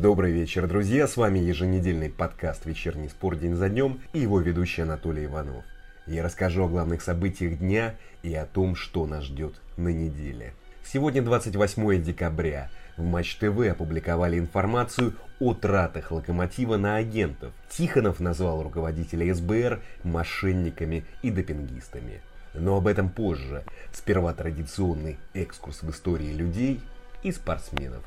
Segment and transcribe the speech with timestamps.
[0.00, 1.08] Добрый вечер, друзья!
[1.08, 5.64] С вами еженедельный подкаст «Вечерний спор день за днем» и его ведущий Анатолий Иванов.
[6.06, 10.54] Я расскажу о главных событиях дня и о том, что нас ждет на неделе.
[10.84, 12.70] Сегодня 28 декабря.
[12.96, 17.52] В Матч ТВ опубликовали информацию о тратах Локомотива на агентов.
[17.68, 22.20] Тихонов назвал руководителя СБР мошенниками и допингистами.
[22.54, 23.64] Но об этом позже.
[23.92, 26.80] Сперва традиционный экскурс в истории людей
[27.24, 28.04] и спортсменов.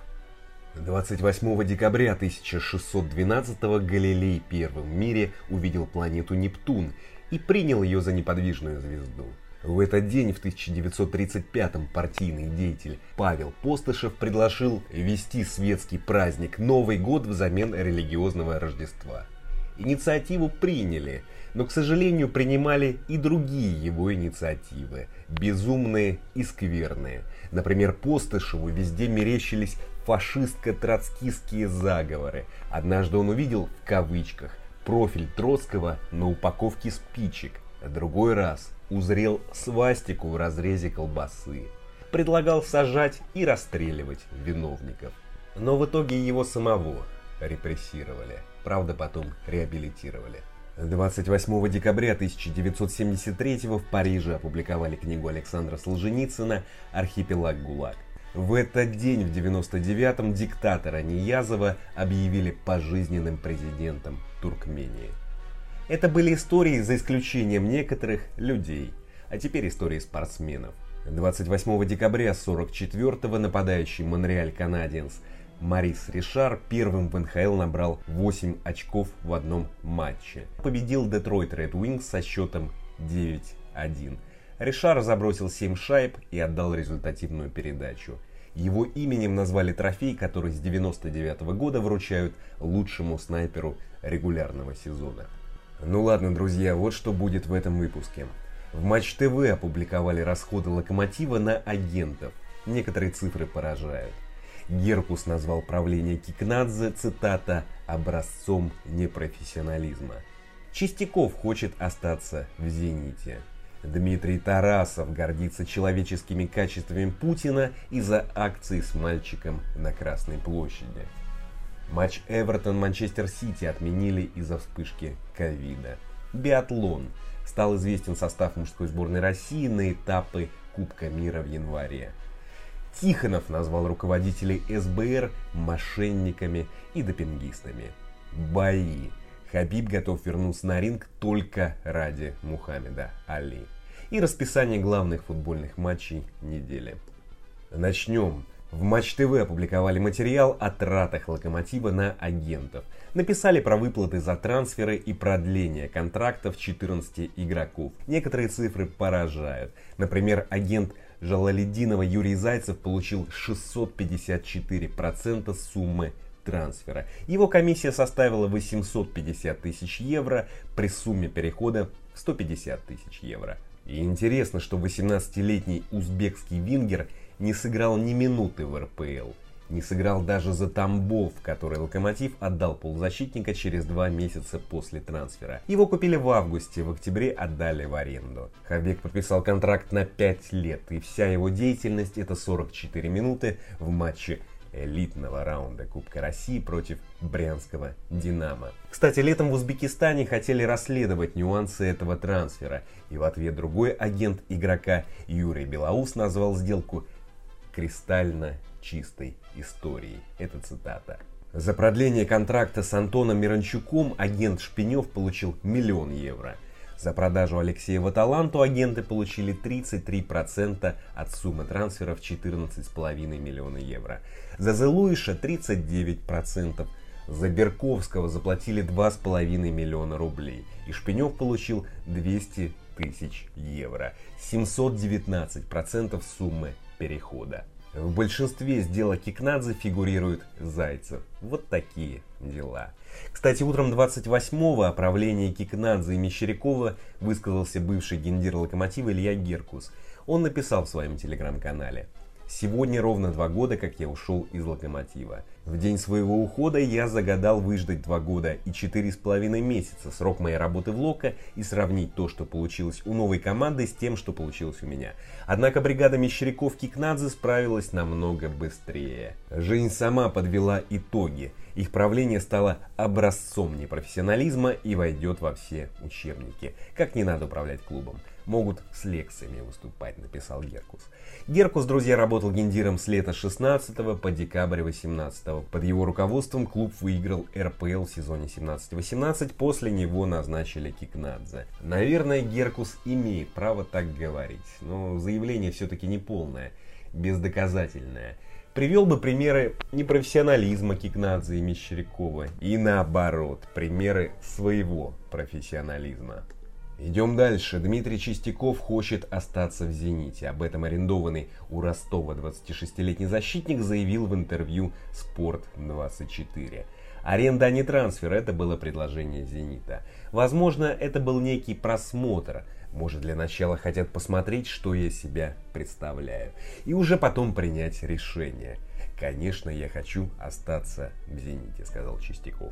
[0.75, 6.93] 28 декабря 1612 Галилей первым в мире увидел планету Нептун
[7.29, 9.25] и принял ее за неподвижную звезду.
[9.63, 17.27] В этот день, в 1935-м, партийный деятель Павел Постышев предложил ввести светский праздник Новый год
[17.27, 19.25] взамен религиозного Рождества.
[19.77, 27.24] Инициативу приняли, но, к сожалению, принимали и другие его инициативы, безумные и скверные.
[27.51, 32.45] Например, Постышеву везде мерещились фашистско-троцкистские заговоры.
[32.69, 37.53] Однажды он увидел, в кавычках, профиль Троцкого на упаковке спичек,
[37.85, 41.67] другой раз узрел свастику в разрезе колбасы.
[42.11, 45.13] Предлагал сажать и расстреливать виновников.
[45.55, 47.03] Но в итоге его самого
[47.39, 48.39] репрессировали.
[48.63, 50.41] Правда, потом реабилитировали.
[50.77, 57.97] 28 декабря 1973 в Париже опубликовали книгу Александра Солженицына «Архипелаг ГУЛАГ».
[58.33, 65.11] В этот день, в 99-м, диктатора Ниязова объявили пожизненным президентом Туркмении.
[65.89, 68.93] Это были истории за исключением некоторых людей,
[69.29, 70.73] а теперь истории спортсменов.
[71.05, 75.19] 28 декабря 44-го нападающий Монреаль Канадиенс
[75.59, 80.47] Марис Ришар первым в НХЛ набрал 8 очков в одном матче.
[80.63, 84.17] Победил Детройт Ред Wings со счетом 9-1.
[84.61, 88.19] Ришар забросил 7 шайб и отдал результативную передачу.
[88.53, 95.25] Его именем назвали трофей, который с 99 -го года вручают лучшему снайперу регулярного сезона.
[95.83, 98.27] Ну ладно, друзья, вот что будет в этом выпуске.
[98.71, 102.31] В Матч ТВ опубликовали расходы Локомотива на агентов.
[102.67, 104.13] Некоторые цифры поражают.
[104.69, 110.17] Геркус назвал правление Кикнадзе, цитата, образцом непрофессионализма.
[110.71, 113.39] Чистяков хочет остаться в «Зените».
[113.84, 121.08] Дмитрий Тарасов гордится человеческими качествами Путина из-за акции с мальчиком на Красной площади.
[121.92, 125.97] Матч Эвертон-Манчестер Сити отменили из-за вспышки ковида.
[126.31, 127.08] Биатлон.
[127.46, 132.13] Стал известен состав мужской сборной России на этапы Кубка мира в январе.
[133.00, 137.92] Тихонов назвал руководителей СБР мошенниками и допингистами.
[138.53, 139.09] Бои.
[139.51, 143.66] Хабиб готов вернуться на ринг только ради Мухаммеда Али.
[144.09, 146.95] И расписание главных футбольных матчей недели.
[147.69, 148.45] Начнем.
[148.72, 152.85] В Матч ТВ опубликовали материал о тратах Локомотива на агентов.
[153.13, 157.91] Написали про выплаты за трансферы и продление контрактов 14 игроков.
[158.07, 159.73] Некоторые цифры поражают.
[159.97, 166.13] Например, агент Жалалединова Юрий Зайцев получил 654% суммы
[166.44, 167.06] трансфера.
[167.28, 173.57] Его комиссия составила 850 тысяч евро при сумме перехода 150 тысяч евро.
[173.85, 177.07] И интересно, что 18-летний узбекский вингер
[177.40, 179.31] не сыграл ни минуты в РПЛ.
[179.72, 185.62] Не сыграл даже за Тамбов, который Локомотив отдал полузащитника через два месяца после трансфера.
[185.66, 188.51] Его купили в августе, в октябре отдали в аренду.
[188.66, 194.41] Хабек подписал контракт на 5 лет, и вся его деятельность это 44 минуты в матче
[194.73, 198.71] элитного раунда Кубка России против брянского «Динамо».
[198.89, 205.05] Кстати, летом в Узбекистане хотели расследовать нюансы этого трансфера, и в ответ другой агент игрока
[205.27, 207.05] Юрий Белоус назвал сделку
[207.73, 210.19] «кристально чистой историей».
[210.37, 211.19] Это цитата.
[211.53, 216.55] За продление контракта с Антоном Миранчуком агент Шпинев получил миллион евро–
[217.01, 224.22] за продажу Алексея Ваталанту агенты получили 33% от суммы трансфера в 14,5 миллиона евро.
[224.59, 226.88] За Зелуиша 39%.
[227.27, 230.63] За Берковского заплатили 2,5 миллиона рублей.
[230.88, 234.13] И Шпинев получил 200 тысяч евро.
[234.39, 237.65] 719% суммы перехода.
[237.93, 241.21] В большинстве сделок Кикнадзе фигурирует Зайцев.
[241.41, 242.93] Вот такие дела.
[243.33, 249.91] Кстати, утром 28-го о правлении Кикнадзе и Мещерякова высказался бывший гендир Локомотива Илья Геркус.
[250.25, 252.07] Он написал в своем телеграм-канале.
[252.47, 255.43] Сегодня ровно два года, как я ушел из Локомотива.
[255.66, 260.40] В день своего ухода я загадал выждать два года и четыре с половиной месяца срок
[260.40, 264.34] моей работы в Локо и сравнить то, что получилось у новой команды с тем, что
[264.34, 265.13] получилось у меня.
[265.46, 269.36] Однако бригада Мещеряков Кикнадзе справилась намного быстрее.
[269.52, 271.54] Жизнь сама подвела итоги.
[271.75, 276.74] Их правление стало образцом непрофессионализма и войдет во все учебники.
[276.96, 281.02] Как не надо управлять клубом могут с лекциями выступать, написал Геркус.
[281.48, 285.48] Геркус, друзья, работал гендиром с лета 16 по декабрь 18.
[285.59, 291.68] Под его руководством клуб выиграл РПЛ в сезоне 17-18, после него назначили Кикнадзе.
[291.81, 296.71] Наверное, Геркус имеет право так говорить, но заявление все-таки не полное,
[297.13, 298.38] бездоказательное.
[298.74, 306.44] Привел бы примеры непрофессионализма Кикнадзе и Мещерякова и наоборот, примеры своего профессионализма.
[307.03, 307.80] Идем дальше.
[307.80, 310.48] Дмитрий Чистяков хочет остаться в «Зените».
[310.48, 316.86] Об этом арендованный у Ростова 26-летний защитник заявил в интервью «Спорт-24».
[317.24, 320.03] Аренда, а не трансфер– это было предложение «Зенита».
[320.31, 322.65] Возможно, это был некий просмотр.
[322.94, 326.51] Может, для начала хотят посмотреть, что я себя представляю.
[326.86, 328.77] И уже потом принять решение.
[329.19, 332.71] Конечно, я хочу остаться в «Зените», сказал Чистяков.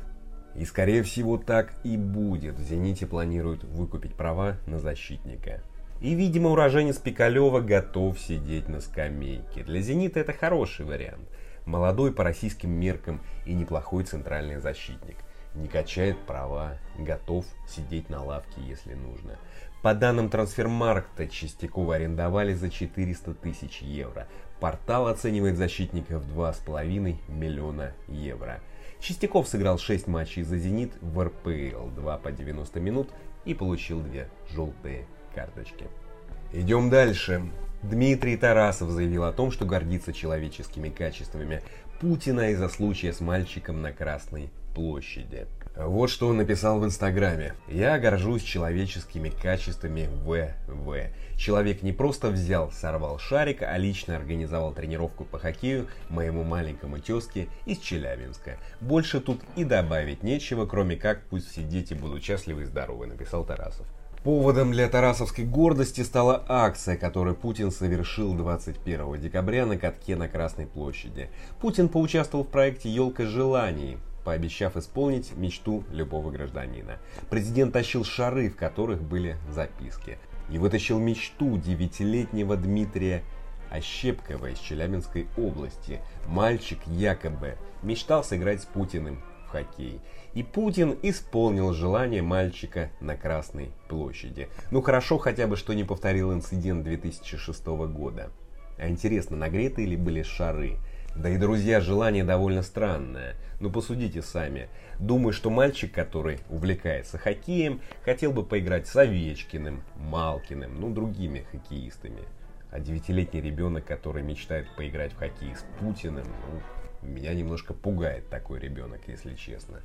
[0.54, 2.56] И скорее всего так и будет.
[2.56, 5.62] В «Зените» планируют выкупить права на защитника.
[6.00, 9.62] И, видимо, уроженец Пикалева готов сидеть на скамейке.
[9.62, 11.28] Для «Зенита» это хороший вариант.
[11.66, 15.16] Молодой по российским меркам и неплохой центральный защитник.
[15.54, 19.36] Не качает права, готов сидеть на лавке, если нужно.
[19.82, 24.26] По данным трансфермаркта, Чистякова арендовали за 400 тысяч евро.
[24.60, 28.60] Портал оценивает защитника в 2,5 миллиона евро.
[29.00, 33.08] Чистяков сыграл 6 матчей за «Зенит» в РПЛ, 2 по 90 минут
[33.44, 35.86] и получил 2 желтые карточки.
[36.52, 37.42] Идем дальше.
[37.82, 41.62] Дмитрий Тарасов заявил о том, что гордится человеческими качествами
[42.00, 45.46] Путина из-за случая с мальчиком на Красной площади.
[45.76, 47.54] Вот что он написал в Инстаграме.
[47.68, 51.10] «Я горжусь человеческими качествами ВВ.
[51.36, 57.48] Человек не просто взял, сорвал шарик, а лично организовал тренировку по хоккею моему маленькому тезке
[57.66, 58.58] из Челябинска.
[58.80, 63.44] Больше тут и добавить нечего, кроме как пусть все дети будут счастливы и здоровы», написал
[63.44, 63.86] Тарасов.
[64.24, 70.66] Поводом для тарасовской гордости стала акция, которую Путин совершил 21 декабря на катке на Красной
[70.66, 71.30] площади.
[71.58, 76.98] Путин поучаствовал в проекте «Елка желаний», пообещав исполнить мечту любого гражданина.
[77.28, 80.18] Президент тащил шары, в которых были записки.
[80.50, 83.22] И вытащил мечту девятилетнего Дмитрия
[83.70, 86.00] Ощепкова из Челябинской области.
[86.26, 90.00] Мальчик якобы мечтал сыграть с Путиным в хоккей.
[90.34, 94.48] И Путин исполнил желание мальчика на Красной площади.
[94.70, 98.30] Ну хорошо хотя бы, что не повторил инцидент 2006 года.
[98.78, 100.78] А интересно, нагретые ли были шары?
[101.16, 103.34] Да и, друзья, желание довольно странное.
[103.58, 104.68] Ну посудите сами.
[104.98, 112.22] Думаю, что мальчик, который увлекается хоккеем, хотел бы поиграть с Овечкиным, Малкиным, ну другими хоккеистами.
[112.70, 116.60] А девятилетний ребенок, который мечтает поиграть в хоккей с Путиным, ну,
[117.06, 119.80] меня немножко пугает такой ребенок, если честно.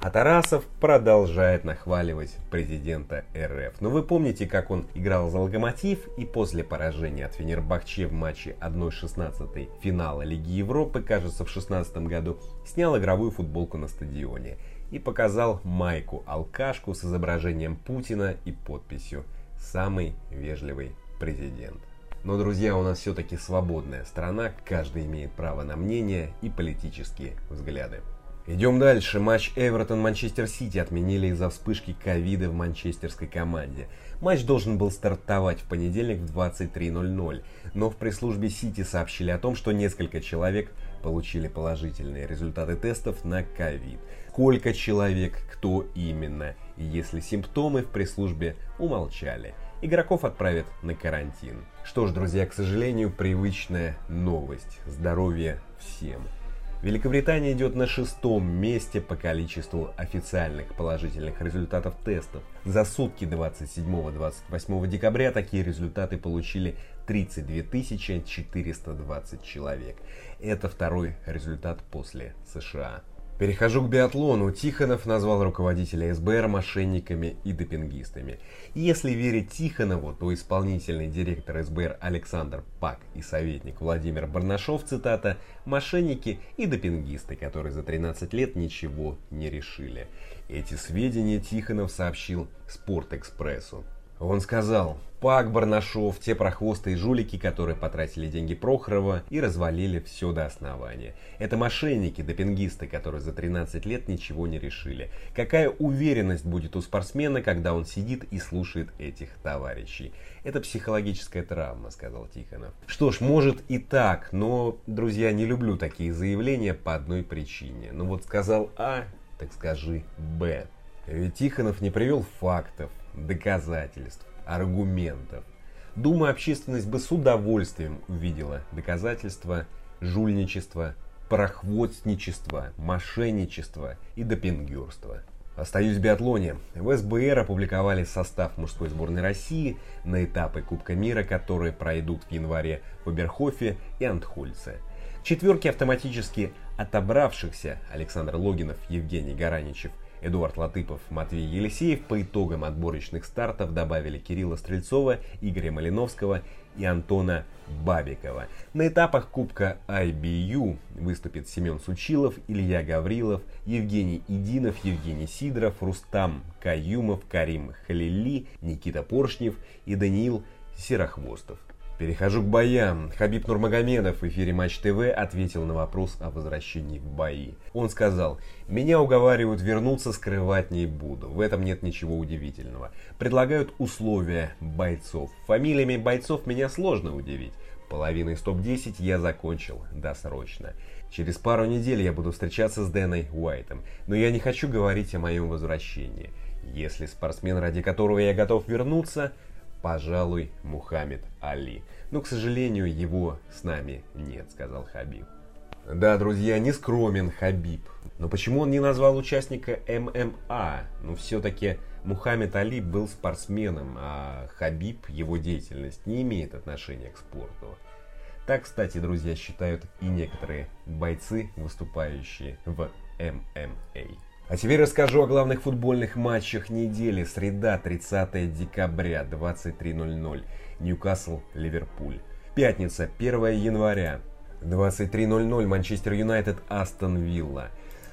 [0.00, 3.80] А Тарасов продолжает нахваливать президента РФ.
[3.80, 8.56] Но вы помните, как он играл за Локомотив и после поражения от Фенербахче в матче
[8.60, 14.56] 1-16 финала Лиги Европы, кажется, в 16 году, снял игровую футболку на стадионе
[14.92, 19.24] и показал майку-алкашку с изображением Путина и подписью
[19.58, 21.87] «Самый вежливый президент».
[22.24, 28.02] Но, друзья, у нас все-таки свободная страна, каждый имеет право на мнение и политические взгляды.
[28.46, 29.20] Идем дальше.
[29.20, 33.88] Матч Эвертон-Манчестер Сити отменили из-за вспышки ковида в манчестерской команде.
[34.22, 39.54] Матч должен был стартовать в понедельник в 23.00, но в пресс-службе Сити сообщили о том,
[39.54, 44.00] что несколько человек получили положительные результаты тестов на ковид.
[44.30, 49.54] Сколько человек, кто именно, и если симптомы в пресс-службе умолчали.
[49.82, 51.64] Игроков отправят на карантин.
[51.88, 54.78] Что ж, друзья, к сожалению, привычная новость.
[54.84, 56.20] Здоровья всем.
[56.82, 62.42] Великобритания идет на шестом месте по количеству официальных положительных результатов тестов.
[62.66, 66.76] За сутки 27-28 декабря такие результаты получили
[67.06, 67.62] 32
[68.26, 69.96] 420 человек.
[70.40, 73.00] Это второй результат после США.
[73.38, 74.50] Перехожу к биатлону.
[74.50, 78.40] Тихонов назвал руководителя СБР мошенниками и допингистами.
[78.74, 86.40] Если верить Тихонову, то исполнительный директор СБР Александр Пак и советник Владимир Барнашов, цитата, «мошенники
[86.56, 90.08] и допингисты, которые за 13 лет ничего не решили».
[90.48, 93.84] Эти сведения Тихонов сообщил Спортэкспрессу.
[94.20, 100.32] Он сказал, Пак, Барнашов, те прохвосты и жулики, которые потратили деньги Прохорова и развалили все
[100.32, 101.16] до основания.
[101.40, 105.10] Это мошенники, допингисты, которые за 13 лет ничего не решили.
[105.34, 110.12] Какая уверенность будет у спортсмена, когда он сидит и слушает этих товарищей?
[110.44, 112.72] Это психологическая травма, сказал Тихонов.
[112.86, 117.90] Что ж, может и так, но, друзья, не люблю такие заявления по одной причине.
[117.92, 119.02] Ну вот сказал А,
[119.36, 120.68] так скажи Б.
[121.08, 122.90] Ведь Тихонов не привел фактов,
[123.26, 125.44] доказательств, аргументов.
[125.96, 129.66] Думаю, общественность бы с удовольствием увидела доказательства
[130.00, 130.94] жульничества,
[131.28, 135.22] прохвостничества, мошенничества и допингерства.
[135.56, 136.56] Остаюсь в биатлоне.
[136.76, 142.80] В СБР опубликовали состав мужской сборной России на этапы Кубка мира, которые пройдут в январе
[143.04, 144.76] в Оберхофе и Антхольце.
[145.24, 153.72] Четверки автоматически отобравшихся Александр Логинов, Евгений Гараничев– Эдуард Латыпов, Матвей Елисеев по итогам отборочных стартов
[153.72, 156.42] добавили Кирилла Стрельцова, Игоря Малиновского
[156.76, 157.44] и Антона
[157.84, 158.46] Бабикова.
[158.74, 167.20] На этапах Кубка IBU выступит Семен Сучилов, Илья Гаврилов, Евгений Идинов, Евгений Сидоров, Рустам Каюмов,
[167.28, 169.54] Карим Халили, Никита Поршнев
[169.86, 170.42] и Даниил
[170.76, 171.58] Серохвостов.
[171.98, 173.10] Перехожу к боям.
[173.18, 177.54] Хабиб Нурмагомедов в эфире Матч ТВ ответил на вопрос о возвращении в бои.
[177.72, 178.38] Он сказал,
[178.68, 181.28] «Меня уговаривают вернуться, скрывать не буду.
[181.28, 182.92] В этом нет ничего удивительного.
[183.18, 185.32] Предлагают условия бойцов.
[185.48, 187.52] Фамилиями бойцов меня сложно удивить.
[187.90, 190.74] Половиной стоп-10 я закончил досрочно.
[191.10, 195.18] Через пару недель я буду встречаться с Дэной Уайтом, но я не хочу говорить о
[195.18, 196.30] моем возвращении.
[196.62, 199.32] Если спортсмен, ради которого я готов вернуться–
[199.82, 201.82] пожалуй, Мухаммед Али.
[202.10, 205.26] Но, к сожалению, его с нами нет, сказал Хабиб.
[205.86, 207.80] Да, друзья, не скромен Хабиб.
[208.18, 210.80] Но почему он не назвал участника ММА?
[211.02, 217.76] Ну, все-таки Мухаммед Али был спортсменом, а Хабиб, его деятельность, не имеет отношения к спорту.
[218.46, 224.27] Так, кстати, друзья, считают и некоторые бойцы, выступающие в ММА.
[224.48, 227.22] А теперь расскажу о главных футбольных матчах недели.
[227.24, 230.42] Среда, 30 декабря, 23.00.
[230.80, 232.20] Ньюкасл, Ливерпуль.
[232.54, 234.22] Пятница, 1 января,
[234.62, 235.66] 23.00.
[235.66, 237.68] Манчестер Юнайтед, Астон Вилла.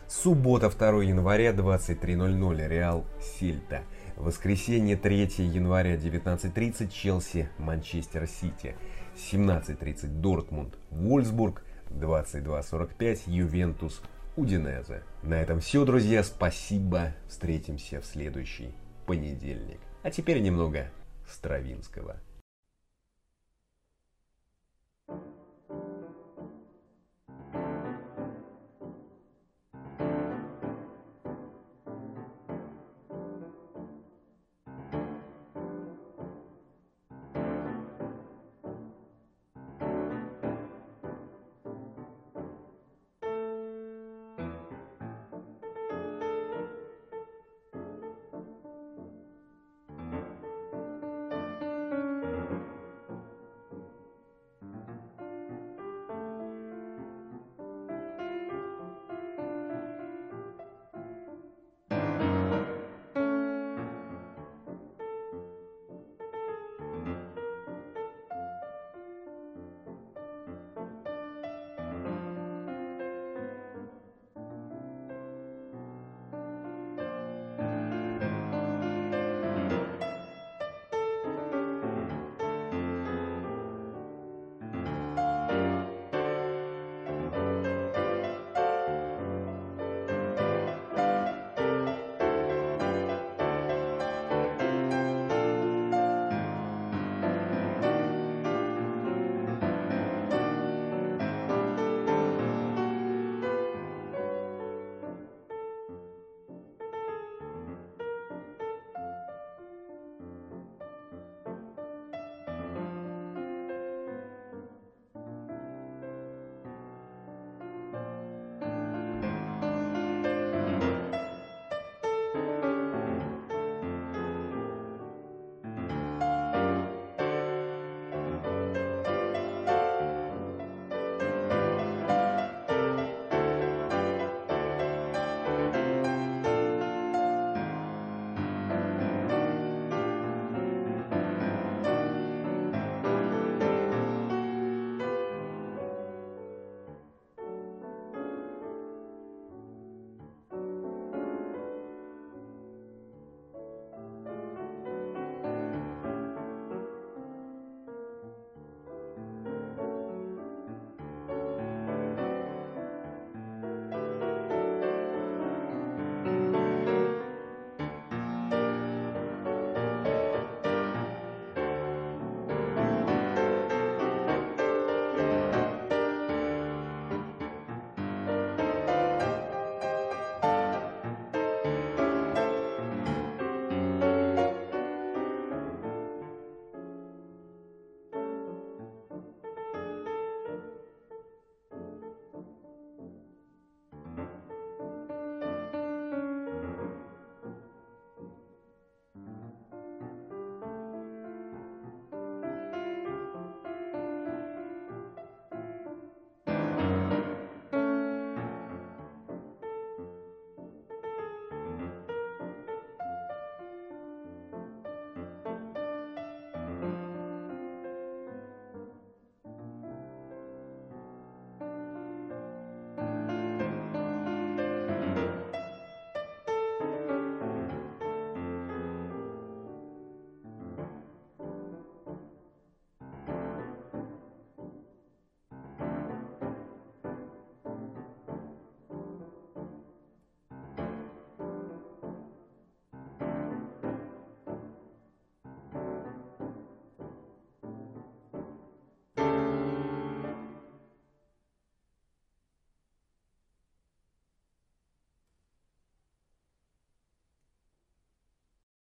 [0.10, 2.68] Суббота, 2 января, 23.00.
[2.68, 3.84] Реал, Сильта.
[4.18, 6.92] Воскресенье, 3 января, 19.30.
[6.92, 8.76] Челси, Манчестер Сити.
[9.32, 10.08] 17.30.
[10.20, 11.64] Дортмунд, Вольсбург.
[11.92, 13.22] 22.45.
[13.28, 14.02] Ювентус,
[14.36, 15.04] Удинезе.
[15.24, 16.24] На этом все, друзья.
[16.24, 17.16] Спасибо.
[17.28, 18.76] Встретимся в следующий
[19.06, 19.80] понедельник.
[20.04, 20.92] А теперь немного
[21.28, 22.18] Стравинского.